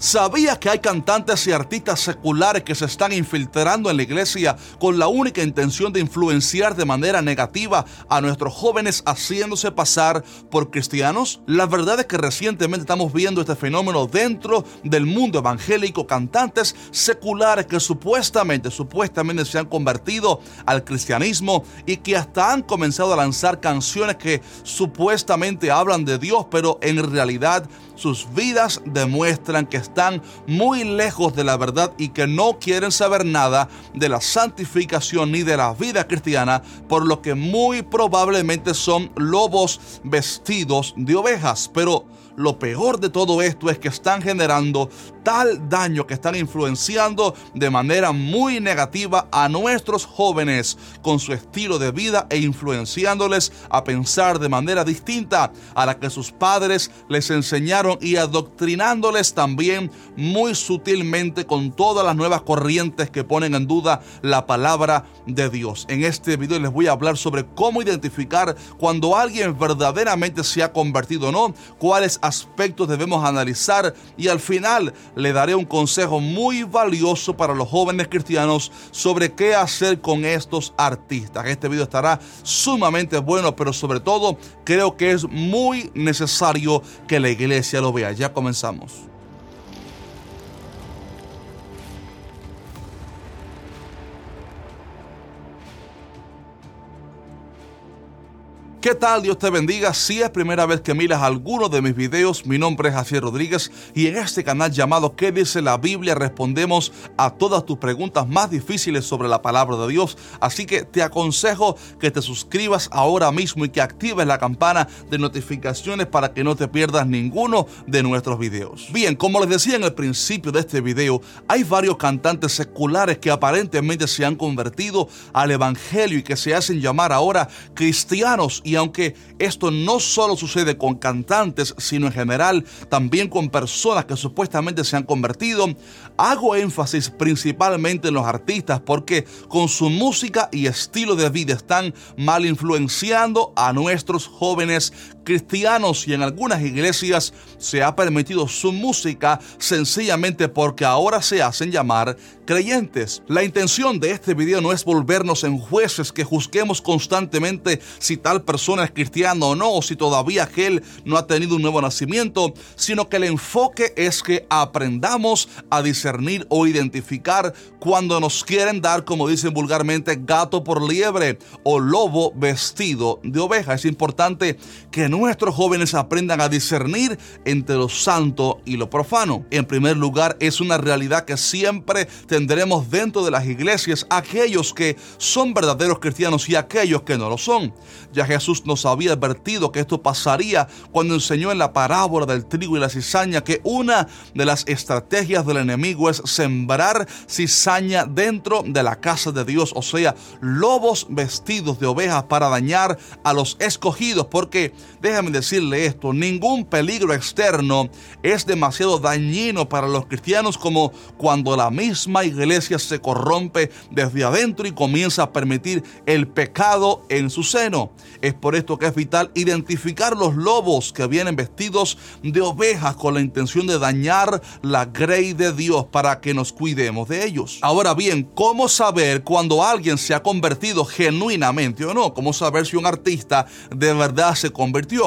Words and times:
¿Sabías 0.00 0.58
que 0.58 0.70
hay 0.70 0.78
cantantes 0.78 1.44
y 1.48 1.52
artistas 1.52 1.98
seculares 1.98 2.62
que 2.62 2.76
se 2.76 2.84
están 2.84 3.12
infiltrando 3.12 3.90
en 3.90 3.96
la 3.96 4.04
iglesia 4.04 4.56
con 4.78 4.96
la 4.96 5.08
única 5.08 5.42
intención 5.42 5.92
de 5.92 5.98
influenciar 5.98 6.76
de 6.76 6.84
manera 6.84 7.20
negativa 7.20 7.84
a 8.08 8.20
nuestros 8.20 8.54
jóvenes 8.54 9.02
haciéndose 9.04 9.72
pasar 9.72 10.22
por 10.52 10.70
cristianos? 10.70 11.40
La 11.46 11.66
verdad 11.66 11.98
es 11.98 12.06
que 12.06 12.16
recientemente 12.16 12.82
estamos 12.82 13.12
viendo 13.12 13.40
este 13.40 13.56
fenómeno 13.56 14.06
dentro 14.06 14.64
del 14.84 15.04
mundo 15.04 15.40
evangélico, 15.40 16.06
cantantes 16.06 16.76
seculares 16.92 17.66
que 17.66 17.80
supuestamente, 17.80 18.70
supuestamente 18.70 19.44
se 19.44 19.58
han 19.58 19.66
convertido 19.66 20.40
al 20.64 20.84
cristianismo 20.84 21.64
y 21.86 21.96
que 21.96 22.16
hasta 22.16 22.52
han 22.52 22.62
comenzado 22.62 23.14
a 23.14 23.16
lanzar 23.16 23.58
canciones 23.58 24.14
que 24.14 24.42
supuestamente 24.62 25.72
hablan 25.72 26.04
de 26.04 26.18
Dios, 26.18 26.46
pero 26.52 26.78
en 26.82 27.10
realidad 27.10 27.68
sus 27.98 28.32
vidas 28.32 28.80
demuestran 28.84 29.66
que 29.66 29.76
están 29.76 30.22
muy 30.46 30.84
lejos 30.84 31.34
de 31.34 31.42
la 31.42 31.56
verdad 31.56 31.92
y 31.98 32.10
que 32.10 32.28
no 32.28 32.58
quieren 32.60 32.92
saber 32.92 33.26
nada 33.26 33.68
de 33.92 34.08
la 34.08 34.20
santificación 34.20 35.32
ni 35.32 35.42
de 35.42 35.56
la 35.56 35.74
vida 35.74 36.06
cristiana, 36.06 36.62
por 36.88 37.04
lo 37.04 37.20
que 37.20 37.34
muy 37.34 37.82
probablemente 37.82 38.72
son 38.74 39.10
lobos 39.16 39.80
vestidos 40.04 40.94
de 40.96 41.16
ovejas. 41.16 41.68
Pero 41.74 42.06
lo 42.38 42.58
peor 42.58 43.00
de 43.00 43.10
todo 43.10 43.42
esto 43.42 43.68
es 43.68 43.78
que 43.78 43.88
están 43.88 44.22
generando 44.22 44.88
tal 45.24 45.68
daño 45.68 46.06
que 46.06 46.14
están 46.14 46.36
influenciando 46.36 47.34
de 47.52 47.68
manera 47.68 48.12
muy 48.12 48.60
negativa 48.60 49.28
a 49.32 49.48
nuestros 49.48 50.06
jóvenes 50.06 50.78
con 51.02 51.18
su 51.18 51.32
estilo 51.32 51.78
de 51.78 51.90
vida 51.90 52.26
e 52.30 52.38
influenciándoles 52.38 53.52
a 53.68 53.82
pensar 53.82 54.38
de 54.38 54.48
manera 54.48 54.84
distinta 54.84 55.52
a 55.74 55.84
la 55.84 55.98
que 55.98 56.10
sus 56.10 56.30
padres 56.30 56.90
les 57.08 57.28
enseñaron 57.30 57.98
y 58.00 58.16
adoctrinándoles 58.16 59.34
también 59.34 59.90
muy 60.16 60.54
sutilmente 60.54 61.44
con 61.44 61.72
todas 61.72 62.06
las 62.06 62.16
nuevas 62.16 62.42
corrientes 62.42 63.10
que 63.10 63.24
ponen 63.24 63.54
en 63.54 63.66
duda 63.66 64.00
la 64.22 64.46
palabra 64.46 65.04
de 65.26 65.50
Dios. 65.50 65.86
En 65.88 66.04
este 66.04 66.36
video 66.36 66.60
les 66.60 66.70
voy 66.70 66.86
a 66.86 66.92
hablar 66.92 67.16
sobre 67.16 67.44
cómo 67.44 67.82
identificar 67.82 68.56
cuando 68.78 69.16
alguien 69.16 69.58
verdaderamente 69.58 70.44
se 70.44 70.62
ha 70.62 70.72
convertido 70.72 71.28
o 71.28 71.32
no, 71.32 71.54
cuáles 71.78 72.20
aspectos 72.28 72.88
debemos 72.88 73.24
analizar 73.24 73.94
y 74.16 74.28
al 74.28 74.38
final 74.38 74.92
le 75.16 75.32
daré 75.32 75.54
un 75.54 75.64
consejo 75.64 76.20
muy 76.20 76.62
valioso 76.62 77.36
para 77.36 77.54
los 77.54 77.68
jóvenes 77.68 78.08
cristianos 78.08 78.70
sobre 78.90 79.32
qué 79.32 79.54
hacer 79.54 80.00
con 80.00 80.24
estos 80.24 80.74
artistas. 80.76 81.46
Este 81.46 81.68
video 81.68 81.84
estará 81.84 82.20
sumamente 82.42 83.18
bueno, 83.18 83.56
pero 83.56 83.72
sobre 83.72 84.00
todo 84.00 84.38
creo 84.64 84.96
que 84.96 85.12
es 85.12 85.28
muy 85.28 85.90
necesario 85.94 86.82
que 87.06 87.20
la 87.20 87.30
iglesia 87.30 87.80
lo 87.80 87.92
vea. 87.92 88.12
Ya 88.12 88.32
comenzamos. 88.32 89.08
¿Qué 98.80 98.94
tal? 98.94 99.22
Dios 99.22 99.38
te 99.38 99.50
bendiga. 99.50 99.92
Si 99.92 100.22
es 100.22 100.30
primera 100.30 100.64
vez 100.64 100.82
que 100.82 100.94
miras 100.94 101.20
alguno 101.22 101.68
de 101.68 101.82
mis 101.82 101.96
videos, 101.96 102.46
mi 102.46 102.58
nombre 102.58 102.90
es 102.90 102.94
Javier 102.94 103.24
Rodríguez 103.24 103.72
y 103.92 104.06
en 104.06 104.16
este 104.16 104.44
canal 104.44 104.70
llamado 104.70 105.16
¿Qué 105.16 105.32
dice 105.32 105.60
la 105.60 105.76
Biblia? 105.78 106.14
respondemos 106.14 106.92
a 107.16 107.30
todas 107.30 107.66
tus 107.66 107.78
preguntas 107.78 108.28
más 108.28 108.52
difíciles 108.52 109.04
sobre 109.04 109.26
la 109.26 109.42
palabra 109.42 109.76
de 109.78 109.88
Dios. 109.88 110.16
Así 110.40 110.64
que 110.64 110.82
te 110.82 111.02
aconsejo 111.02 111.76
que 111.98 112.12
te 112.12 112.22
suscribas 112.22 112.88
ahora 112.92 113.32
mismo 113.32 113.64
y 113.64 113.70
que 113.70 113.80
actives 113.80 114.24
la 114.28 114.38
campana 114.38 114.86
de 115.10 115.18
notificaciones 115.18 116.06
para 116.06 116.32
que 116.32 116.44
no 116.44 116.54
te 116.54 116.68
pierdas 116.68 117.04
ninguno 117.04 117.66
de 117.88 118.04
nuestros 118.04 118.38
videos. 118.38 118.92
Bien, 118.92 119.16
como 119.16 119.40
les 119.40 119.48
decía 119.48 119.74
en 119.74 119.82
el 119.82 119.94
principio 119.94 120.52
de 120.52 120.60
este 120.60 120.80
video, 120.80 121.20
hay 121.48 121.64
varios 121.64 121.96
cantantes 121.96 122.52
seculares 122.52 123.18
que 123.18 123.32
aparentemente 123.32 124.06
se 124.06 124.24
han 124.24 124.36
convertido 124.36 125.08
al 125.32 125.50
Evangelio 125.50 126.20
y 126.20 126.22
que 126.22 126.36
se 126.36 126.54
hacen 126.54 126.80
llamar 126.80 127.12
ahora 127.12 127.48
cristianos 127.74 128.62
y 128.68 128.76
aunque 128.76 129.14
esto 129.38 129.70
no 129.70 129.98
solo 129.98 130.36
sucede 130.36 130.76
con 130.76 130.96
cantantes, 130.96 131.74
sino 131.78 132.06
en 132.06 132.12
general 132.12 132.64
también 132.90 133.28
con 133.28 133.48
personas 133.48 134.04
que 134.04 134.16
supuestamente 134.16 134.84
se 134.84 134.96
han 134.96 135.04
convertido, 135.04 135.66
hago 136.18 136.54
énfasis 136.54 137.08
principalmente 137.08 138.08
en 138.08 138.14
los 138.14 138.26
artistas 138.26 138.80
porque 138.80 139.24
con 139.48 139.68
su 139.68 139.88
música 139.88 140.50
y 140.52 140.66
estilo 140.66 141.16
de 141.16 141.30
vida 141.30 141.54
están 141.54 141.94
mal 142.16 142.44
influenciando 142.44 143.52
a 143.56 143.72
nuestros 143.72 144.26
jóvenes 144.26 144.92
cristianos 145.28 146.08
y 146.08 146.14
en 146.14 146.22
algunas 146.22 146.62
iglesias 146.62 147.34
se 147.58 147.82
ha 147.82 147.94
permitido 147.94 148.48
su 148.48 148.72
música 148.72 149.38
sencillamente 149.58 150.48
porque 150.48 150.86
ahora 150.86 151.20
se 151.20 151.42
hacen 151.42 151.70
llamar 151.70 152.16
creyentes. 152.46 153.22
La 153.28 153.44
intención 153.44 154.00
de 154.00 154.12
este 154.12 154.32
video 154.32 154.62
no 154.62 154.72
es 154.72 154.86
volvernos 154.86 155.44
en 155.44 155.58
jueces 155.58 156.12
que 156.12 156.24
juzguemos 156.24 156.80
constantemente 156.80 157.78
si 157.98 158.16
tal 158.16 158.42
persona 158.42 158.84
es 158.84 158.90
cristiana 158.90 159.44
o 159.44 159.54
no, 159.54 159.70
o 159.70 159.82
si 159.82 159.96
todavía 159.96 160.44
aquel 160.44 160.82
no 161.04 161.18
ha 161.18 161.26
tenido 161.26 161.56
un 161.56 161.62
nuevo 161.62 161.82
nacimiento, 161.82 162.54
sino 162.74 163.10
que 163.10 163.18
el 163.18 163.24
enfoque 163.24 163.92
es 163.96 164.22
que 164.22 164.46
aprendamos 164.48 165.50
a 165.68 165.82
discernir 165.82 166.46
o 166.48 166.66
identificar 166.66 167.52
cuando 167.80 168.18
nos 168.18 168.44
quieren 168.44 168.80
dar, 168.80 169.04
como 169.04 169.28
dicen 169.28 169.52
vulgarmente, 169.52 170.18
gato 170.18 170.64
por 170.64 170.82
liebre 170.82 171.38
o 171.64 171.78
lobo 171.78 172.32
vestido 172.34 173.20
de 173.22 173.40
oveja. 173.40 173.74
Es 173.74 173.84
importante 173.84 174.56
que 174.90 175.10
nuestros 175.18 175.54
jóvenes 175.54 175.94
aprendan 175.94 176.40
a 176.40 176.48
discernir 176.48 177.18
entre 177.44 177.76
lo 177.76 177.88
santo 177.88 178.60
y 178.64 178.76
lo 178.76 178.88
profano. 178.88 179.44
En 179.50 179.64
primer 179.64 179.96
lugar, 179.96 180.36
es 180.40 180.60
una 180.60 180.78
realidad 180.78 181.24
que 181.24 181.36
siempre 181.36 182.06
tendremos 182.26 182.90
dentro 182.90 183.24
de 183.24 183.30
las 183.30 183.46
iglesias 183.46 184.06
aquellos 184.10 184.72
que 184.72 184.96
son 185.16 185.54
verdaderos 185.54 185.98
cristianos 185.98 186.48
y 186.48 186.54
aquellos 186.54 187.02
que 187.02 187.18
no 187.18 187.28
lo 187.28 187.38
son. 187.38 187.74
Ya 188.12 188.24
Jesús 188.24 188.64
nos 188.64 188.86
había 188.86 189.12
advertido 189.12 189.72
que 189.72 189.80
esto 189.80 190.02
pasaría 190.02 190.68
cuando 190.92 191.14
enseñó 191.14 191.52
en 191.52 191.58
la 191.58 191.72
parábola 191.72 192.26
del 192.26 192.46
trigo 192.46 192.76
y 192.76 192.80
la 192.80 192.88
cizaña 192.88 193.42
que 193.42 193.60
una 193.64 194.08
de 194.34 194.44
las 194.44 194.64
estrategias 194.66 195.44
del 195.46 195.58
enemigo 195.58 196.10
es 196.10 196.22
sembrar 196.24 197.06
cizaña 197.28 198.04
dentro 198.04 198.62
de 198.64 198.82
la 198.82 199.00
casa 199.00 199.32
de 199.32 199.44
Dios, 199.44 199.72
o 199.74 199.82
sea, 199.82 200.14
lobos 200.40 201.06
vestidos 201.10 201.78
de 201.80 201.86
ovejas 201.86 202.24
para 202.24 202.48
dañar 202.48 202.98
a 203.24 203.32
los 203.32 203.56
escogidos, 203.60 204.26
porque 204.26 204.72
déjame 205.08 205.30
decirle 205.30 205.86
esto, 205.86 206.12
ningún 206.12 206.64
peligro 206.64 207.14
externo 207.14 207.88
es 208.22 208.44
demasiado 208.44 208.98
dañino 208.98 209.68
para 209.68 209.88
los 209.88 210.06
cristianos 210.06 210.58
como 210.58 210.92
cuando 211.16 211.56
la 211.56 211.70
misma 211.70 212.24
iglesia 212.24 212.78
se 212.78 213.00
corrompe 213.00 213.70
desde 213.90 214.24
adentro 214.24 214.68
y 214.68 214.72
comienza 214.72 215.22
a 215.22 215.32
permitir 215.32 215.82
el 216.04 216.28
pecado 216.28 217.06
en 217.08 217.30
su 217.30 217.42
seno. 217.42 217.90
Es 218.20 218.34
por 218.34 218.54
esto 218.54 218.78
que 218.78 218.86
es 218.86 218.94
vital 218.94 219.30
identificar 219.34 220.16
los 220.16 220.34
lobos 220.36 220.92
que 220.92 221.06
vienen 221.06 221.36
vestidos 221.36 221.96
de 222.22 222.42
ovejas 222.42 222.96
con 222.96 223.14
la 223.14 223.20
intención 223.20 223.66
de 223.66 223.78
dañar 223.78 224.42
la 224.62 224.84
grey 224.84 225.32
de 225.32 225.52
Dios 225.52 225.86
para 225.90 226.20
que 226.20 226.34
nos 226.34 226.52
cuidemos 226.52 227.08
de 227.08 227.24
ellos. 227.24 227.58
Ahora 227.62 227.94
bien, 227.94 228.28
¿cómo 228.34 228.68
saber 228.68 229.22
cuando 229.22 229.64
alguien 229.64 229.96
se 229.96 230.12
ha 230.12 230.22
convertido 230.22 230.84
genuinamente 230.84 231.84
o 231.86 231.94
no? 231.94 232.12
¿Cómo 232.12 232.32
saber 232.32 232.66
si 232.66 232.76
un 232.76 232.84
artista 232.84 233.46
de 233.74 233.94
verdad 233.94 234.34
se 234.34 234.50
convirtió? 234.50 234.97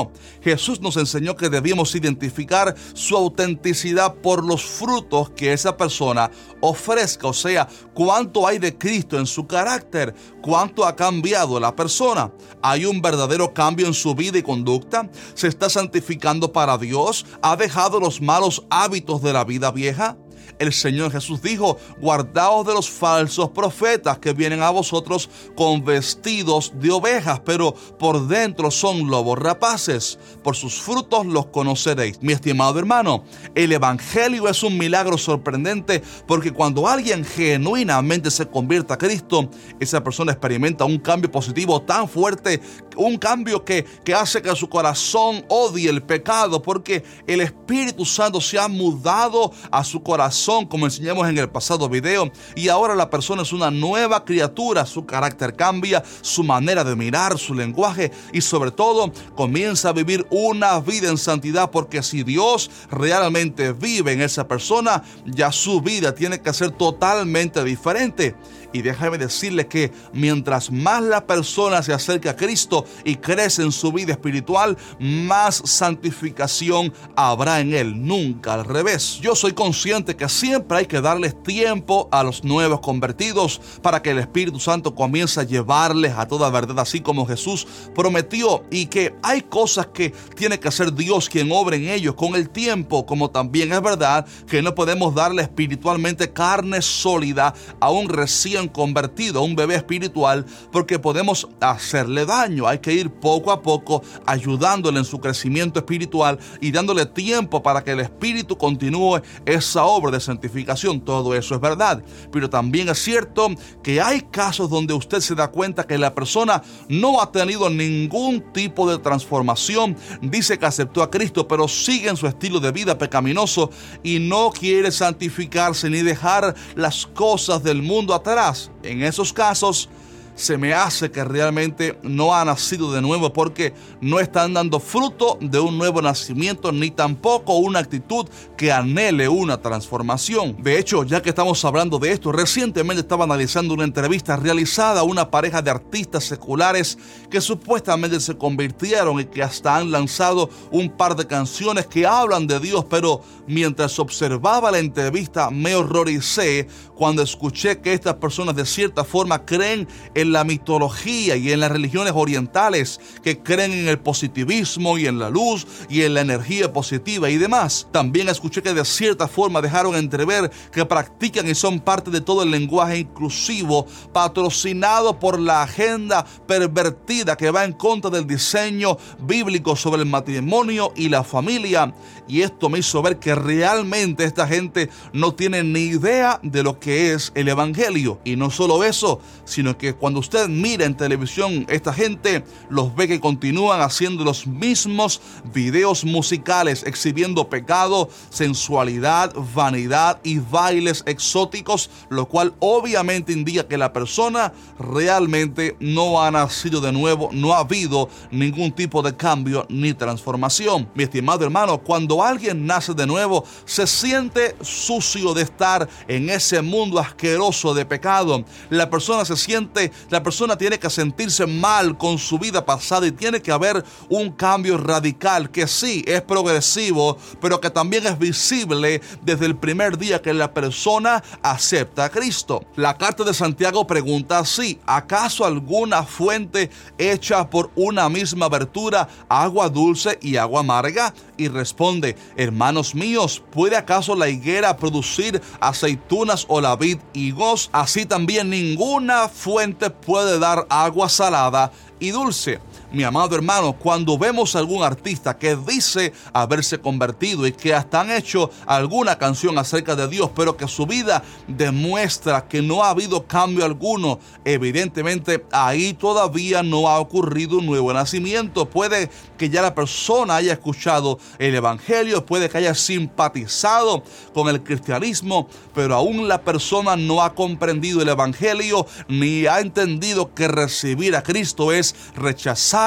Jesús 0.41 0.81
nos 0.81 0.97
enseñó 0.97 1.35
que 1.35 1.50
debíamos 1.50 1.96
identificar 1.96 2.75
su 2.94 3.16
autenticidad 3.16 4.16
por 4.16 4.44
los 4.44 4.63
frutos 4.63 5.29
que 5.31 5.53
esa 5.53 5.78
persona 5.78 6.31
ofrezca, 6.62 7.28
o 7.28 7.34
sea, 7.34 7.68
cuánto 7.94 8.47
hay 8.47 8.59
de 8.59 8.78
Cristo 8.78 9.18
en 9.18 9.25
su 9.25 9.47
carácter, 9.47 10.13
cuánto 10.41 10.85
ha 10.85 10.96
cambiado 10.96 11.59
la 11.59 11.75
persona. 11.75 12.31
¿Hay 12.62 12.85
un 12.85 13.02
verdadero 13.02 13.53
cambio 13.53 13.88
en 13.88 13.94
su 13.94 14.13
vida 14.16 14.38
y 14.38 14.44
conducta? 14.44 15.09
¿Se 15.34 15.47
está 15.47 15.69
santificando 15.69 16.52
para 16.52 16.78
Dios? 16.78 17.25
¿Ha 17.41 17.56
dejado 17.56 18.00
los 18.00 18.22
malos 18.22 18.63
hábitos 18.69 19.22
de 19.22 19.34
la 19.34 19.44
vida 19.44 19.72
vieja? 19.72 20.18
El 20.59 20.73
Señor 20.73 21.11
Jesús 21.11 21.41
dijo, 21.41 21.78
guardaos 21.99 22.66
de 22.67 22.73
los 22.73 22.90
falsos 22.90 23.49
profetas 23.49 24.20
que 24.20 24.34
vienen 24.34 24.61
a 24.61 24.70
vosotros 24.70 25.29
con 25.55 25.84
vestidos 25.84 26.73
de 26.76 26.91
ovejas, 26.91 27.41
pero 27.46 27.73
por 27.73 28.28
dentro 28.28 28.72
son 28.72 29.08
lobos 29.08 29.40
rapaces. 29.40 30.20
Por 30.43 30.55
sus 30.55 30.82
frutos 30.82 31.26
los 31.26 31.47
conoceréis. 31.47 32.22
Mi 32.22 32.34
estimado 32.34 32.78
hermano, 32.79 33.23
el 33.55 33.72
Evangelio 33.72 34.47
es 34.47 34.64
un 34.64 34.78
milagro 34.78 35.17
sorprendente 35.17 36.02
porque 36.28 36.52
cuando 36.52 36.87
alguien 36.87 37.26
genuinamente 37.26 38.29
se 38.29 38.47
convierte 38.47 38.94
a 38.94 38.97
Cristo, 38.97 39.49
esa 39.79 40.03
persona 40.03 40.32
experimenta 40.32 40.85
un 40.85 40.99
cambio 40.99 41.32
positivo 41.32 41.82
tan 41.82 42.08
fuerte 42.08 42.61
un 42.96 43.17
cambio 43.17 43.64
que, 43.64 43.84
que 44.03 44.14
hace 44.14 44.41
que 44.41 44.55
su 44.55 44.70
corazón 44.70 45.44
odie 45.47 45.90
el 45.90 46.03
pecado, 46.03 46.61
porque 46.61 47.03
el 47.28 47.41
Espíritu 47.41 48.05
Santo 48.05 48.41
se 48.41 48.59
ha 48.59 48.67
mudado 48.67 49.52
a 49.72 49.84
su 49.84 50.02
corazón, 50.02 50.31
como 50.70 50.86
enseñamos 50.86 51.28
en 51.28 51.38
el 51.38 51.50
pasado 51.50 51.90
video, 51.90 52.32
y 52.56 52.70
ahora 52.70 52.96
la 52.96 53.10
persona 53.10 53.42
es 53.42 53.54
una 53.54 53.70
nueva 53.70 54.24
criatura, 54.24 54.86
su 54.86 55.06
carácter 55.06 55.56
cambia, 55.56 56.04
su 56.22 56.44
manera 56.44 56.84
de 56.84 56.96
mirar, 56.96 57.38
su 57.38 57.54
lenguaje, 57.54 58.12
y 58.32 58.42
sobre 58.42 58.72
todo 58.72 59.12
comienza 59.36 59.90
a 59.90 59.94
vivir 59.94 60.26
una 60.30 60.80
vida 60.80 61.10
en 61.10 61.18
santidad, 61.18 61.70
porque 61.70 62.02
si 62.02 62.24
Dios 62.24 62.72
realmente 62.90 63.74
vive 63.74 64.14
en 64.14 64.22
esa 64.22 64.48
persona, 64.48 65.04
ya 65.26 65.52
su 65.52 65.82
vida 65.82 66.16
tiene 66.16 66.42
que 66.42 66.54
ser 66.54 66.72
totalmente 66.72 67.64
diferente. 67.64 68.36
Y 68.74 68.82
déjame 68.82 69.18
decirle 69.18 69.68
que 69.68 69.92
mientras 70.14 70.72
más 70.72 71.04
la 71.04 71.28
persona 71.28 71.84
se 71.84 71.94
acerca 71.94 72.32
a 72.32 72.36
Cristo 72.38 72.86
y 73.04 73.18
crece 73.18 73.64
en 73.64 73.72
su 73.74 73.92
vida 73.92 74.14
espiritual, 74.14 74.78
más 74.98 75.62
santificación 75.66 76.94
habrá 77.18 77.60
en 77.60 77.74
él, 77.74 78.08
nunca 78.08 78.54
al 78.54 78.64
revés. 78.64 79.20
Yo 79.22 79.36
soy 79.36 79.52
consciente 79.52 80.16
que 80.16 80.21
siempre 80.29 80.79
hay 80.79 80.85
que 80.85 81.02
darles 81.02 81.41
tiempo 81.44 82.08
a 82.12 82.23
los 82.23 82.44
nuevos 82.44 82.79
convertidos 82.79 83.62
para 83.82 84.02
que 84.02 84.12
el 84.12 84.20
Espíritu 84.20 84.59
Santo 84.59 84.96
comience 84.96 85.40
a 85.40 85.44
llevarles 85.44 86.14
a 86.18 86.28
toda 86.28 86.50
verdad, 86.50 86.79
así 86.79 87.02
como 87.02 87.26
Jesús 87.26 87.68
prometió, 87.96 88.64
y 88.70 88.88
que 88.88 89.14
hay 89.23 89.41
cosas 89.41 89.88
que 89.88 90.12
tiene 90.35 90.59
que 90.59 90.68
hacer 90.68 90.94
Dios 90.94 91.29
quien 91.29 91.52
obra 91.52 91.76
en 91.76 91.88
ellos 91.90 92.16
con 92.16 92.35
el 92.35 92.50
tiempo, 92.50 93.06
como 93.06 93.29
también 93.29 93.72
es 93.73 93.82
verdad 93.82 94.26
que 94.47 94.62
no 94.62 94.76
podemos 94.76 95.16
darle 95.16 95.41
espiritualmente 95.41 96.32
carne 96.32 96.82
sólida 96.82 97.53
a 97.79 97.90
un 97.90 98.09
recién 98.09 98.68
convertido 98.68 99.40
a 99.40 99.44
un 99.44 99.56
bebé 99.56 99.76
espiritual 99.76 100.46
porque 100.72 101.00
podemos 101.00 101.47
hacerle 101.59 102.26
daño. 102.26 102.68
Hay 102.68 102.79
que 102.79 102.94
ir 102.94 103.09
poco 103.09 103.52
a 103.52 103.62
poco 103.62 104.03
ayudándole 104.26 105.00
en 105.00 105.06
su 105.06 105.20
crecimiento 105.20 105.79
espiritual 105.79 106.40
y 106.59 106.72
dándole 106.72 107.06
tiempo 107.06 107.62
para 107.62 107.84
que 107.84 107.91
el 107.91 108.00
Espíritu 108.00 108.58
continúe 108.58 109.22
esa 109.46 109.85
obra 109.85 110.10
de 110.11 110.19
santificación. 110.19 111.02
Todo 111.02 111.34
eso 111.35 111.55
es 111.55 111.61
verdad. 111.61 112.03
Pero 112.31 112.49
también 112.49 112.90
es 112.90 112.99
cierto 112.99 113.49
que 113.81 114.02
hay 114.02 114.22
casos 114.22 114.69
donde 114.69 114.93
usted 114.93 115.19
se 115.19 115.35
da 115.35 115.49
cuenta 115.49 115.87
que 115.87 115.97
la 115.97 116.13
persona 116.13 116.61
no 116.90 117.22
ha 117.22 117.31
tenido 117.31 117.69
ningún 117.69 118.41
tipo 118.53 118.90
de 118.90 118.97
transformación. 118.99 119.96
Dice 120.22 120.59
que 120.59 120.66
aceptó 120.66 121.02
a 121.02 121.09
Cristo, 121.09 121.47
pero 121.47 121.67
sigue 121.67 122.09
en 122.09 122.17
su 122.17 122.28
estilo 122.28 122.59
de 122.59 122.72
vida 122.72 122.97
pecaminoso 122.97 123.69
y 124.03 124.19
no 124.19 124.52
quiere 124.52 124.91
santificarse 124.91 125.90
ni 125.90 126.02
dejar 126.02 126.55
las 126.75 127.08
cosas 127.08 127.63
del 127.63 127.81
mundo 127.81 128.13
atrás 128.13 128.72
en 128.84 129.03
esos 129.03 129.34
casos, 129.34 129.90
se 130.36 130.58
me 130.58 130.74
hace 130.74 131.12
que 131.12 131.24
realmente 131.24 131.98
no 132.04 132.34
ha 132.34 132.44
nacido 132.46 132.92
de 132.92 133.02
nuevo 133.02 133.32
porque 133.34 133.74
no 134.00 134.20
están 134.20 134.54
dando 134.54 134.80
fruto 134.80 135.38
de 135.42 135.60
un 135.60 135.78
nuevo 135.78 136.02
nacimiento 136.02 136.72
ni 136.72 136.92
tampoco 136.92 137.58
una 137.58 137.80
actitud 137.80 138.28
que 138.58 138.72
anhele 138.72 139.28
una 139.28 139.62
transformación. 139.62 140.56
De 140.62 140.80
hecho, 140.80 141.04
ya 141.04 141.22
que 141.22 141.30
estamos 141.30 141.64
hablando 141.66 142.00
de 142.00 142.12
esto, 142.12 142.32
recientemente 142.32 143.02
estaba 143.02 143.26
analizando 143.26 143.74
una 143.74 143.84
entrevista 143.84 144.36
realizada 144.36 145.02
a 145.02 145.04
una 145.04 145.30
pareja 145.30 145.62
de 145.62 145.72
artistas 145.72 146.24
seculares 146.24 146.98
que 147.30 147.42
supuestamente 147.42 148.20
se 148.20 148.38
convirtieron 148.38 149.20
y 149.20 149.26
que 149.26 149.44
hasta 149.44 149.78
han 149.78 149.92
lanzado 149.92 150.50
un 150.72 150.90
par 150.90 151.16
de 151.16 151.28
canciones 151.28 151.88
que 151.88 152.06
hablan 152.06 152.48
de 152.48 152.60
Dios, 152.60 152.86
pero 152.90 153.22
mientras 153.48 154.00
observaba 154.00 154.72
la 154.72 154.80
entrevista 154.80 155.50
me 155.50 155.76
horroricé 155.76 156.68
cuando 156.96 157.22
escuché 157.22 157.80
que 157.80 157.94
estas 157.94 158.16
personas 158.16 158.56
de 158.56 158.66
cierta 158.66 159.04
forma 159.04 159.44
creen 159.46 159.88
en 160.14 160.21
la 160.26 160.44
mitología 160.44 161.35
y 161.35 161.52
en 161.52 161.59
las 161.59 161.72
religiones 161.72 162.14
orientales 162.16 163.00
que 163.23 163.40
creen 163.40 163.72
en 163.72 163.88
el 163.88 164.00
positivismo 164.00 164.97
y 164.97 165.08
en 165.08 165.20
la 165.20 165.29
luz 165.29 165.66
y 165.90 166.03
en 166.03 166.14
la 166.14 166.22
energía 166.22 166.72
positiva 166.73 167.29
y 167.29 167.38
demás. 167.38 167.88
También 167.91 168.29
escuché 168.29 168.62
que 168.62 168.73
de 168.73 168.85
cierta 168.85 169.28
forma 169.28 169.62
dejaron 169.62 169.96
entrever 169.96 170.52
que 170.72 170.85
practican 170.85 171.47
y 171.47 171.56
son 171.56 171.79
parte 171.79 172.12
de 172.12 172.22
todo 172.22 172.44
el 172.44 172.52
lenguaje 172.52 173.00
inclusivo 173.00 173.85
patrocinado 174.14 175.20
por 175.20 175.40
la 175.40 175.64
agenda 175.64 176.26
pervertida 176.47 177.35
que 177.35 177.52
va 177.52 177.64
en 177.64 177.73
contra 177.73 178.09
del 178.09 178.28
diseño 178.28 178.97
bíblico 179.20 179.76
sobre 179.76 180.02
el 180.02 180.09
matrimonio 180.09 180.91
y 180.96 181.09
la 181.09 181.23
familia. 181.23 181.94
Y 182.28 182.41
esto 182.41 182.70
me 182.70 182.79
hizo 182.79 183.02
ver 183.02 183.20
que 183.20 183.35
realmente 183.35 184.23
esta 184.23 184.47
gente 184.47 184.90
no 185.14 185.34
tiene 185.34 185.64
ni 185.64 185.82
idea 185.82 186.40
de 186.44 186.64
lo 186.64 186.79
que 186.79 187.14
es 187.14 187.32
el 187.35 187.47
Evangelio. 187.47 188.20
Y 188.23 188.35
no 188.35 188.50
solo 188.50 188.84
eso, 188.84 189.20
sino 189.44 189.78
que 189.78 189.94
cuando 189.94 190.10
usted 190.19 190.47
mira 190.47 190.85
en 190.85 190.96
televisión, 190.96 191.66
esta 191.69 191.93
gente 191.93 192.43
los 192.69 192.96
ve 192.96 193.08
que 193.08 193.19
continúan 193.19 193.81
haciendo 193.81 194.23
los 194.23 194.47
mismos 194.47 195.22
videos 195.53 196.03
musicales, 196.05 196.84
exhibiendo 196.85 197.49
pecado, 197.49 198.09
sensualidad, 198.29 199.34
vanidad 199.55 200.19
y 200.23 200.40
bailes 200.40 201.03
exóticos, 201.05 201.90
lo 202.09 202.28
cual 202.28 202.53
obviamente 202.59 203.34
indica 203.34 203.67
que 203.67 203.78
la 203.78 203.93
persona 203.93 204.53
realmente 204.79 205.75
no 205.79 206.22
ha 206.22 206.31
nacido 206.31 206.81
de 206.81 206.91
nuevo, 206.91 207.29
no 207.31 207.53
ha 207.53 207.59
habido 207.59 208.09
ningún 208.31 208.72
tipo 208.72 209.02
de 209.02 209.16
cambio 209.16 209.66
ni 209.69 209.93
transformación. 209.93 210.90
Mi 210.96 211.03
estimado 211.03 211.43
hermano, 211.43 211.78
cuando 211.79 212.23
alguien 212.23 212.66
nace 212.66 212.93
de 212.93 213.08
nuevo, 213.08 213.43
se 213.66 213.87
siente 213.87 214.55
sucio 214.61 215.34
de 215.34 215.43
estar 215.43 215.87
en 216.08 216.29
ese 216.29 216.61
mundo 216.61 216.99
asqueroso 216.99 217.73
de 217.73 217.85
pecado. 217.85 218.43
La 218.69 218.90
persona 218.90 219.25
se 219.25 219.35
siente 219.35 219.91
la 220.09 220.24
persona 220.24 220.58
tiene 220.58 220.80
que 220.80 220.90
sentirse 220.90 221.46
mal 221.46 221.98
con 221.98 222.18
su 222.18 222.40
vida 222.40 222.66
pasada 222.66 223.08
y 223.08 223.12
tiene 223.12 223.42
que 223.42 223.52
haber 223.52 223.84
un 224.09 224.32
cambio 224.32 224.78
radical 224.78 225.50
que 225.50 225.68
sí 225.68 226.03
es 226.08 226.22
progresivo, 226.22 227.18
pero 227.40 227.59
que 227.62 227.70
también 227.70 228.08
es 228.08 228.18
visible 228.18 229.02
desde 229.22 229.46
el 229.46 229.56
primer 229.56 229.98
día 229.98 230.22
que 230.22 230.34
la 230.34 230.53
persona 230.53 231.24
acepta 231.42 232.06
a 232.06 232.09
Cristo. 232.09 232.64
La 232.76 232.98
carta 232.98 233.24
de 233.24 233.34
Santiago 233.34 233.86
pregunta 233.86 234.40
así, 234.40 234.80
¿acaso 234.86 235.46
alguna 235.46 236.04
fuente 236.04 236.70
hecha 236.97 237.50
por 237.50 237.72
una 237.76 238.09
misma 238.09 238.47
abertura, 238.47 239.08
agua 239.30 239.70
dulce 239.70 240.18
y 240.22 240.38
agua 240.38 240.62
amarga? 240.62 241.14
Y 241.38 241.47
responde, 241.47 242.16
hermanos 242.36 242.96
míos, 242.96 243.44
¿puede 243.52 243.76
acaso 243.76 244.16
la 244.16 244.30
higuera 244.30 244.78
producir 244.78 245.42
aceitunas 245.59 246.46
o 246.47 246.62
la 246.62 246.76
vid 246.76 247.00
higos? 247.14 247.70
Así 247.72 248.06
también 248.06 248.50
ninguna 248.50 249.28
fuente 249.30 249.90
puede 249.91 250.40
dar 250.40 250.66
agua 250.70 251.09
salada 251.09 251.72
y 251.99 252.11
dulce 252.11 252.59
mi 252.91 253.03
amado 253.03 253.35
hermano, 253.35 253.73
cuando 253.73 254.17
vemos 254.17 254.55
a 254.55 254.59
algún 254.59 254.84
artista 254.84 255.38
que 255.38 255.55
dice 255.55 256.12
haberse 256.34 256.79
convertido 256.79 257.48
y 257.48 257.53
que 257.53 257.74
hasta 257.74 258.01
han 258.01 258.12
hecho 258.12 258.51
alguna 258.65 259.17
canción 259.17 259.58
acerca 259.58 259.96
de 259.96 260.08
Dios, 260.08 260.29
pero 260.36 260.58
que 260.58 260.67
su 260.67 260.86
vida 260.86 261.24
demuestra 261.48 262.48
que 262.48 262.62
no 262.62 262.84
ha 262.84 262.89
habido 262.89 263.25
cambio 263.25 263.63
alguno, 263.63 264.20
evidentemente 264.43 265.46
ahí 265.51 265.93
todavía 265.93 266.63
no 266.63 266.89
ha 266.89 267.00
ocurrido 267.00 267.60
un 267.60 267.65
nuevo 267.65 267.93
nacimiento. 267.93 268.70
Puede 268.70 269.10
que 269.38 269.50
ya 269.50 269.62
la 269.62 269.74
persona 269.74 270.36
haya 270.36 270.53
escuchado 270.53 271.17
el 271.39 271.55
Evangelio, 271.55 272.25
puede 272.25 272.50
que 272.50 272.58
haya 272.58 272.75
simpatizado 272.75 274.03
con 274.34 274.50
el 274.50 274.63
cristianismo, 274.63 275.48
pero 275.74 275.96
aún 275.96 276.27
la 276.27 276.41
persona 276.41 276.98
no 276.98 277.22
ha 277.22 277.36
comprendido 277.36 278.01
el 278.01 278.10
Evangelio 278.10 278.86
ni 279.08 279.46
ha 279.46 279.60
entendido 279.62 280.34
que 280.34 280.48
recibir 280.48 281.16
a 281.16 281.24
Cristo 281.24 281.72
es 281.72 281.96
rechazar 282.16 282.81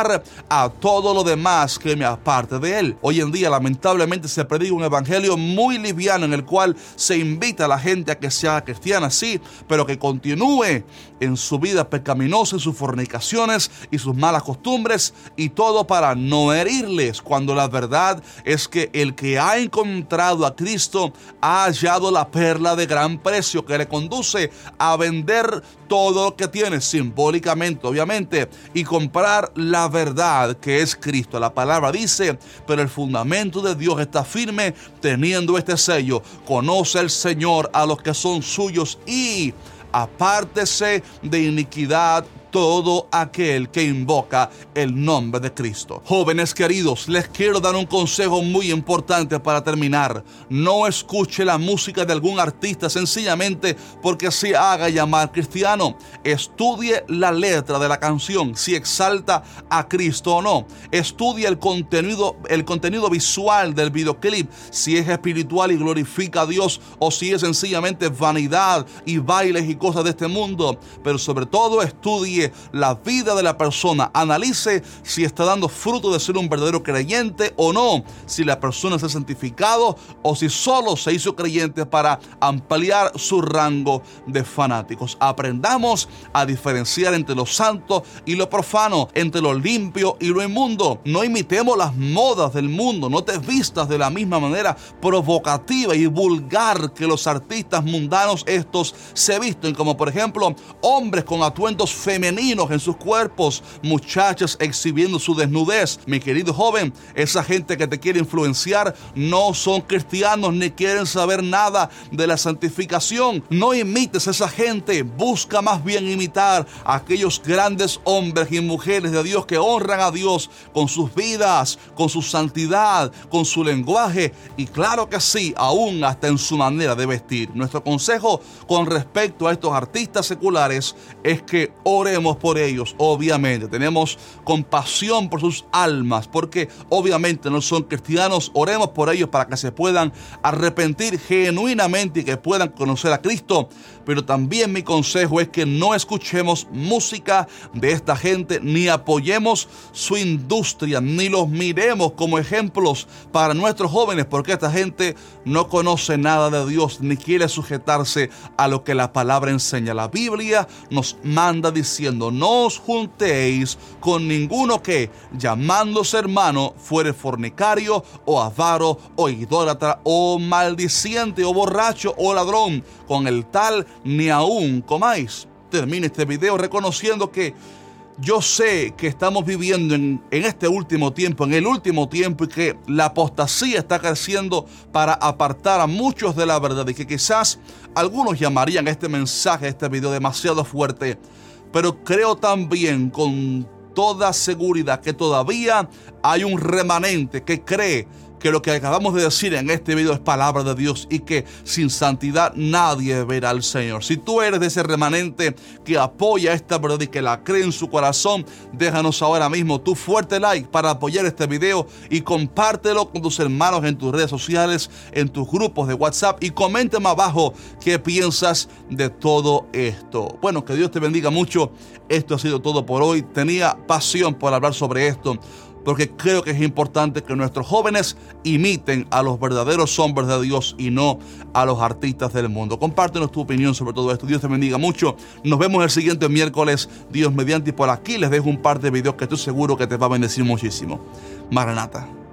a 0.49 0.69
todo 0.81 1.15
lo 1.15 1.23
demás 1.23 1.79
que 1.79 1.95
me 1.95 2.05
aparte 2.05 2.59
de 2.59 2.79
Él. 2.81 2.97
Hoy 3.01 3.21
en 3.21 3.31
día 3.31 3.49
lamentablemente 3.49 4.27
se 4.27 4.45
predica 4.45 4.75
un 4.75 4.83
evangelio 4.83 5.37
muy 5.37 5.79
liviano 5.79 6.25
en 6.25 6.33
el 6.33 6.45
cual 6.45 6.77
se 6.97 7.17
invita 7.17 7.67
a 7.67 7.69
la 7.69 7.79
gente 7.79 8.11
a 8.11 8.19
que 8.19 8.31
sea 8.31 8.65
cristiana, 8.65 9.09
sí, 9.11 9.41
pero 9.69 9.87
que 9.87 9.99
continúe 9.99 10.85
en 11.21 11.37
su 11.37 11.59
vida 11.59 11.89
pecaminosa, 11.89 12.57
en 12.57 12.61
sus 12.61 12.77
fornicaciones 12.77 13.71
y 13.91 13.99
sus 13.99 14.17
malas 14.17 14.43
costumbres 14.43 15.15
y 15.37 15.51
todo 15.51 15.87
para 15.87 16.15
no 16.15 16.53
herirles, 16.53 17.23
cuando 17.23 17.55
la 17.55 17.69
verdad 17.69 18.23
es 18.45 18.67
que 18.67 18.91
el 18.93 19.15
que 19.15 19.39
ha 19.39 19.59
encontrado 19.59 20.45
a 20.45 20.57
Cristo 20.57 21.13
ha 21.41 21.65
hallado 21.65 22.11
la 22.11 22.29
perla 22.31 22.75
de 22.75 22.87
gran 22.87 23.19
precio 23.19 23.65
que 23.65 23.79
le 23.79 23.87
conduce 23.87 24.51
a 24.79 24.97
vender 24.97 25.63
todo 25.89 26.25
lo 26.25 26.37
que 26.37 26.49
tiene 26.49 26.81
simbólicamente, 26.81 27.87
obviamente, 27.87 28.49
y 28.73 28.85
comprar 28.85 29.53
la 29.55 29.84
verdad 29.88 30.57
que 30.57 30.81
es 30.81 30.95
Cristo. 30.95 31.38
La 31.38 31.53
palabra 31.53 31.93
dice, 31.93 32.38
pero 32.67 32.83
el 32.83 32.88
fundamento 32.88 33.61
de 33.61 33.75
Dios 33.75 34.00
está 34.00 34.25
firme 34.25 34.75
teniendo 35.00 35.59
este 35.59 35.76
sello. 35.76 36.23
Conoce 36.47 37.00
el 37.00 37.11
Señor 37.11 37.71
a 37.73 37.87
los 37.87 38.00
que 38.00 38.14
son 38.14 38.43
suyos 38.43 38.99
y 39.07 39.55
apártese 39.93 41.03
de 41.23 41.43
iniquidad 41.45 42.25
todo 42.55 43.09
aquel 43.11 43.69
que 43.69 43.83
invoca 43.83 44.49
el 44.77 45.05
nombre 45.05 45.41
de 45.41 45.53
Cristo. 45.53 46.01
Jóvenes 46.05 46.55
queridos, 46.55 47.09
les 47.09 47.27
quiero 47.27 47.59
dar 47.59 47.75
un 47.75 47.85
consejo 47.85 48.43
muy 48.43 48.71
importante 48.71 49.41
para 49.41 49.65
terminar. 49.65 50.23
No 50.49 50.87
escuche 50.87 51.45
la 51.45 51.59
música 51.59 52.05
de 52.05 52.13
algún 52.13 52.39
artista 52.39 52.89
sencillamente 52.89 53.77
porque 54.01 54.31
se 54.31 54.55
haga 54.55 54.89
llamar 54.89 55.33
cristiano. 55.33 55.99
Estudie 56.23 57.03
la 57.09 57.33
letra 57.33 57.81
de 57.81 57.89
la 57.89 57.99
canción, 57.99 58.55
si 58.55 58.77
exalta 58.77 59.43
a 59.69 59.89
Cristo 59.89 60.37
o 60.37 60.43
no. 60.43 60.69
Estudie 60.93 61.49
el 61.49 61.59
contenido, 61.59 62.37
el 62.49 62.65
contenido 62.65 63.11
visual 63.11 63.75
del 63.75 63.91
videoclip, 63.91 64.49
si 64.71 64.97
es 64.97 65.09
espiritual 65.09 65.73
y 65.73 65.77
glorifica 65.77 66.43
a 66.43 66.47
Dios 66.47 66.81
o 67.01 67.11
si 67.11 67.33
es 67.33 67.41
sencillamente 67.41 68.11
vanidad 68.11 68.87
y 69.05 69.19
bailes 69.19 69.69
y 69.69 69.75
cosas 69.75 70.05
de 70.05 70.11
este 70.11 70.29
mundo. 70.29 70.79
Pero 71.03 71.19
sobre 71.19 71.47
todo 71.47 71.83
estudie 71.83 72.44
la 72.73 72.95
vida 72.95 73.35
de 73.35 73.43
la 73.43 73.57
persona. 73.57 74.11
Analice 74.15 74.83
si 75.03 75.25
está 75.25 75.45
dando 75.45 75.69
fruto 75.69 76.13
de 76.13 76.21
ser 76.21 76.37
un 76.37 76.49
verdadero 76.49 76.83
creyente 76.83 77.53
o 77.57 77.73
no. 77.73 78.05
Si 78.27 78.45
la 78.45 78.61
persona 78.61 78.99
se 78.99 79.07
ha 79.07 79.09
santificado 79.09 79.97
o 80.23 80.37
si 80.37 80.49
solo 80.49 80.97
se 80.97 81.13
hizo 81.13 81.35
creyente 81.35 81.87
para 81.87 82.19
ampliar 82.41 83.13
su 83.19 83.41
rango 83.41 84.03
de 84.27 84.45
fanáticos. 84.45 85.17
Aprendamos 85.21 86.09
a 86.33 86.47
diferenciar 86.47 87.15
entre 87.15 87.35
lo 87.35 87.47
santo 87.47 88.05
y 88.25 88.35
lo 88.35 88.49
profano, 88.49 89.09
entre 89.15 89.41
lo 89.41 89.55
limpio 89.55 90.17
y 90.21 90.29
lo 90.29 90.43
inmundo. 90.43 91.01
No 91.05 91.25
imitemos 91.25 91.77
las 91.77 91.95
modas 91.95 92.53
del 92.55 92.69
mundo. 92.69 93.09
No 93.09 93.23
te 93.25 93.39
vistas 93.39 93.89
de 93.89 93.99
la 93.99 94.11
misma 94.11 94.41
manera 94.41 94.77
provocativa 95.01 95.95
y 95.95 96.07
vulgar 96.07 96.93
que 96.93 97.07
los 97.07 97.27
artistas 97.27 97.85
mundanos 97.85 98.45
estos 98.47 98.95
se 99.13 99.39
visten, 99.39 99.75
como 99.75 99.97
por 99.97 100.09
ejemplo 100.09 100.55
hombres 100.81 101.25
con 101.25 101.43
atuendos 101.43 101.93
femeninos 101.93 102.34
en 102.38 102.81
sus 102.81 102.97
cuerpos, 102.97 103.62
muchachas 103.83 104.57
exhibiendo 104.61 105.19
su 105.19 105.35
desnudez. 105.35 106.00
Mi 106.07 106.19
querido 106.19 106.53
joven, 106.53 106.93
esa 107.14 107.45
gente 107.45 107.76
que 107.76 107.87
te 107.87 108.00
quiere 108.00 108.19
influenciar 108.19 108.95
no 109.14 109.55
son 109.55 109.81
cristianos 109.83 110.53
ni 110.53 110.71
quieren 110.71 111.07
saber 111.07 111.43
nada 111.43 111.91
de 112.11 112.26
la 112.26 112.37
santificación. 112.37 113.45
No 113.50 113.73
imites 113.73 114.26
a 114.26 114.33
esa 114.33 114.49
gente, 114.49 115.03
busca 115.03 115.62
más 115.62 115.85
bien 115.85 116.11
imitar 116.11 116.67
a 116.85 116.97
aquellos 116.97 117.41
grandes 117.45 118.00
hombres 118.05 118.50
y 118.50 118.61
mujeres 118.61 119.12
de 119.12 119.23
Dios 119.23 119.47
que 119.47 119.59
honran 119.59 120.00
a 120.00 120.11
Dios 120.11 120.50
con 120.73 120.88
sus 120.88 121.14
vidas, 121.14 121.79
con 121.95 122.09
su 122.09 122.21
santidad, 122.21 123.12
con 123.31 123.45
su 123.45 123.62
lenguaje 123.62 124.33
y 124.57 124.67
claro 124.67 125.09
que 125.09 125.21
sí, 125.21 125.55
aún 125.57 126.03
hasta 126.03 126.29
en 126.29 126.38
su 126.38 126.57
manera 126.57 126.95
de 126.95 127.07
vestir. 127.07 127.50
Nuestro 127.55 127.83
consejo 127.83 128.41
con 128.67 128.87
respecto 128.87 129.47
a 129.47 129.53
estos 129.53 129.73
artistas 129.73 130.26
seculares 130.26 130.97
es 131.23 131.43
que 131.43 131.73
oremos 131.85 132.24
por 132.37 132.59
ellos, 132.59 132.95
obviamente. 132.99 133.69
Tenemos 133.69 134.19
compasión 134.43 135.28
por 135.28 135.40
sus 135.40 135.64
almas, 135.73 136.26
porque 136.26 136.69
obviamente 136.88 137.50
no 137.50 137.61
son 137.61 137.85
cristianos. 137.85 138.50
Oremos 138.54 138.88
por 138.88 139.12
ellos 139.12 139.28
para 139.28 139.47
que 139.47 139.57
se 139.57 139.73
puedan 139.73 140.12
arrepentir 140.43 141.19
genuinamente 141.19 142.21
y 142.21 142.25
que 142.25 142.37
puedan 142.37 142.71
conocer 142.71 143.12
a 143.12 143.21
Cristo. 143.21 143.69
Pero 144.04 144.25
también 144.25 144.73
mi 144.73 144.83
consejo 144.83 145.40
es 145.40 145.49
que 145.49 145.64
no 145.64 145.95
escuchemos 145.95 146.66
música 146.71 147.49
de 147.73 147.93
esta 147.93 148.16
gente, 148.16 148.61
ni 148.62 148.88
apoyemos 148.88 149.69
su 149.93 150.16
industria, 150.16 151.00
ni 151.00 151.28
los 151.28 151.49
miremos 151.49 152.12
como 152.12 152.38
ejemplos 152.38 153.09
para 153.33 153.54
nuestros 153.54 153.90
jóvenes, 153.90 154.26
porque 154.26 154.52
esta 154.52 154.71
gente 154.71 155.16
no 155.45 155.69
conoce 155.69 156.19
nada 156.19 156.50
de 156.50 156.71
Dios, 156.71 157.00
ni 157.00 157.16
quiere 157.16 157.49
sujetarse 157.49 158.31
a 158.57 158.69
lo 158.69 158.85
que 158.85 158.95
la 158.95 159.12
palabra 159.12 159.50
enseña. 159.50 159.95
La 159.95 160.09
Biblia 160.09 160.69
nos 160.90 161.16
manda 161.23 161.71
diciendo, 161.71 162.04
no 162.13 162.65
os 162.67 162.79
juntéis 162.79 163.79
con 164.01 164.29
ninguno 164.29 164.83
que, 164.83 165.11
llamándose 165.37 166.19
hermano, 166.19 166.75
fuere 166.77 167.13
fornicario 167.13 168.05
o 168.25 168.41
avaro 168.41 168.99
o 169.17 169.29
idólatra 169.29 170.01
o 170.05 170.39
maldiciente 170.39 171.45
o 171.45 171.53
borracho 171.53 172.15
o 172.17 172.35
ladrón. 172.35 172.85
Con 173.07 173.27
el 173.27 173.47
tal 173.47 173.87
ni 174.05 174.29
aún 174.29 174.83
comáis. 174.83 175.47
Termine 175.71 176.07
este 176.07 176.25
video 176.25 176.57
reconociendo 176.57 177.31
que 177.31 177.55
yo 178.19 178.41
sé 178.41 178.95
que 178.97 179.09
estamos 179.09 179.45
viviendo 179.45 179.95
en, 179.95 180.23
en, 180.31 180.45
este 180.45 180.69
último 180.69 181.13
tiempo, 181.13 181.45
en 181.45 181.55
el 181.55 181.67
último 181.67 182.09
tiempo, 182.09 182.45
y 182.45 182.49
que 182.49 182.79
la 182.87 183.07
apostasía 183.07 183.79
está 183.79 183.99
creciendo 183.99 184.67
para 184.93 185.15
apartar 185.15 185.81
a 185.81 185.87
muchos 185.87 186.37
de 186.37 186.47
la 186.47 186.59
verdad 186.61 186.87
y 186.87 186.95
que 186.95 187.07
quizás 187.07 187.59
algunos 187.95 188.39
llamarían 188.39 188.87
este 188.87 189.09
mensaje, 189.09 189.69
este 189.69 189.89
video 189.89 190.13
demasiado 190.13 190.65
fuerte, 190.65 191.19
pero 191.75 192.04
creo 192.04 192.37
también 192.37 193.11
con 193.11 193.69
toda 193.97 194.33
seguridad 194.33 195.00
que 195.00 195.12
todavía 195.12 195.88
hay 196.23 196.45
un 196.45 196.57
remanente 196.57 197.43
que 197.43 197.64
cree 197.64 198.07
que 198.38 198.50
lo 198.50 198.62
que 198.62 198.73
acabamos 198.73 199.14
de 199.14 199.23
decir 199.23 199.55
en 199.55 199.71
este 199.71 199.95
video 199.95 200.12
es 200.12 200.19
palabra 200.19 200.62
de 200.62 200.75
Dios 200.75 201.07
y 201.11 201.21
que 201.21 201.45
sin 201.64 201.91
santidad 201.91 202.53
nadie 202.55 203.25
verá 203.25 203.50
al 203.50 203.62
Señor. 203.62 204.05
Si 204.05 204.17
tú 204.17 204.41
eres 204.43 204.61
de 204.61 204.67
ese 204.67 204.83
remanente 204.83 205.55
que 205.85 205.99
apoya 205.99 206.53
esta 206.53 206.79
verdad 206.79 207.00
y 207.00 207.07
que 207.07 207.23
la 207.23 207.43
cree 207.43 207.64
en 207.64 207.73
su 207.73 207.88
corazón, 207.88 208.45
déjanos 208.73 209.23
ahora 209.23 209.49
mismo 209.49 209.81
tu 209.81 209.95
fuerte 209.95 210.41
like 210.41 210.69
para 210.69 210.91
apoyar 210.91 211.26
este 211.26 211.47
video 211.47 211.87
y 212.11 212.21
compártelo 212.21 213.11
con 213.11 213.23
tus 213.23 213.38
hermanos 213.41 213.85
en 213.85 213.97
tus 213.97 214.12
redes 214.12 214.31
sociales, 214.31 214.91
en 215.12 215.29
tus 215.29 215.49
grupos 215.50 215.88
de 215.88 215.95
WhatsApp 215.95 216.43
y 216.43 216.50
coméntame 216.50 217.09
abajo 217.09 217.55
qué 217.83 217.99
piensas 217.99 218.69
de 218.91 219.09
todo 219.09 219.67
esto. 219.73 220.38
Bueno, 220.43 220.64
que 220.64 220.75
Dios 220.75 220.91
te 220.91 221.00
bendiga 221.00 221.31
mucho. 221.31 221.73
Esto 222.09 222.35
ha 222.35 222.38
sido 222.38 222.61
todo 222.61 222.85
por 222.85 223.03
hoy. 223.03 223.23
Tenía 223.23 223.79
pasión 223.87 224.35
por 224.35 224.53
hablar 224.53 224.75
sobre 224.75 225.07
esto 225.07 225.38
porque 225.85 226.11
creo 226.11 226.43
que 226.43 226.50
es 226.53 226.61
importante 226.61 227.23
que 227.23 227.37
nuestros 227.37 227.67
jóvenes 227.67 228.17
imiten 228.43 229.07
a 229.11 229.23
los 229.23 229.38
verdaderos 229.38 229.99
hombres 229.99 230.29
de 230.29 230.41
Dios 230.43 230.75
y 230.79 230.91
no 230.91 231.19
a 231.53 231.64
los 231.64 231.81
artistas 231.81 232.33
del 232.33 232.49
mundo. 232.49 232.79
Compártenos 232.79 233.31
tu 233.31 233.41
opinión 233.41 233.75
sobre 233.75 233.93
todo 233.93 234.12
esto. 234.12 234.26
Dios 234.26 234.41
te 234.41 234.49
bendiga 234.49 234.79
mucho. 234.79 235.17
Nos 235.45 235.59
vemos 235.59 235.83
el 235.85 235.91
siguiente 235.91 236.29
miércoles, 236.29 236.88
Dios 237.11 237.33
mediante, 237.35 237.71
y 237.71 237.73
por 237.73 237.91
aquí 237.91 238.19
les 238.19 238.31
dejo 238.31 238.49
un 238.49 238.62
par 238.62 238.81
de 238.81 238.91
videos 238.91 239.14
que 239.17 239.25
estoy 239.25 239.38
seguro 239.38 239.76
que 239.76 239.87
te 239.87 239.97
va 239.97 240.07
a 240.07 240.11
bendecir 240.11 240.45
muchísimo. 240.45 241.00
Maranata. 241.50 242.24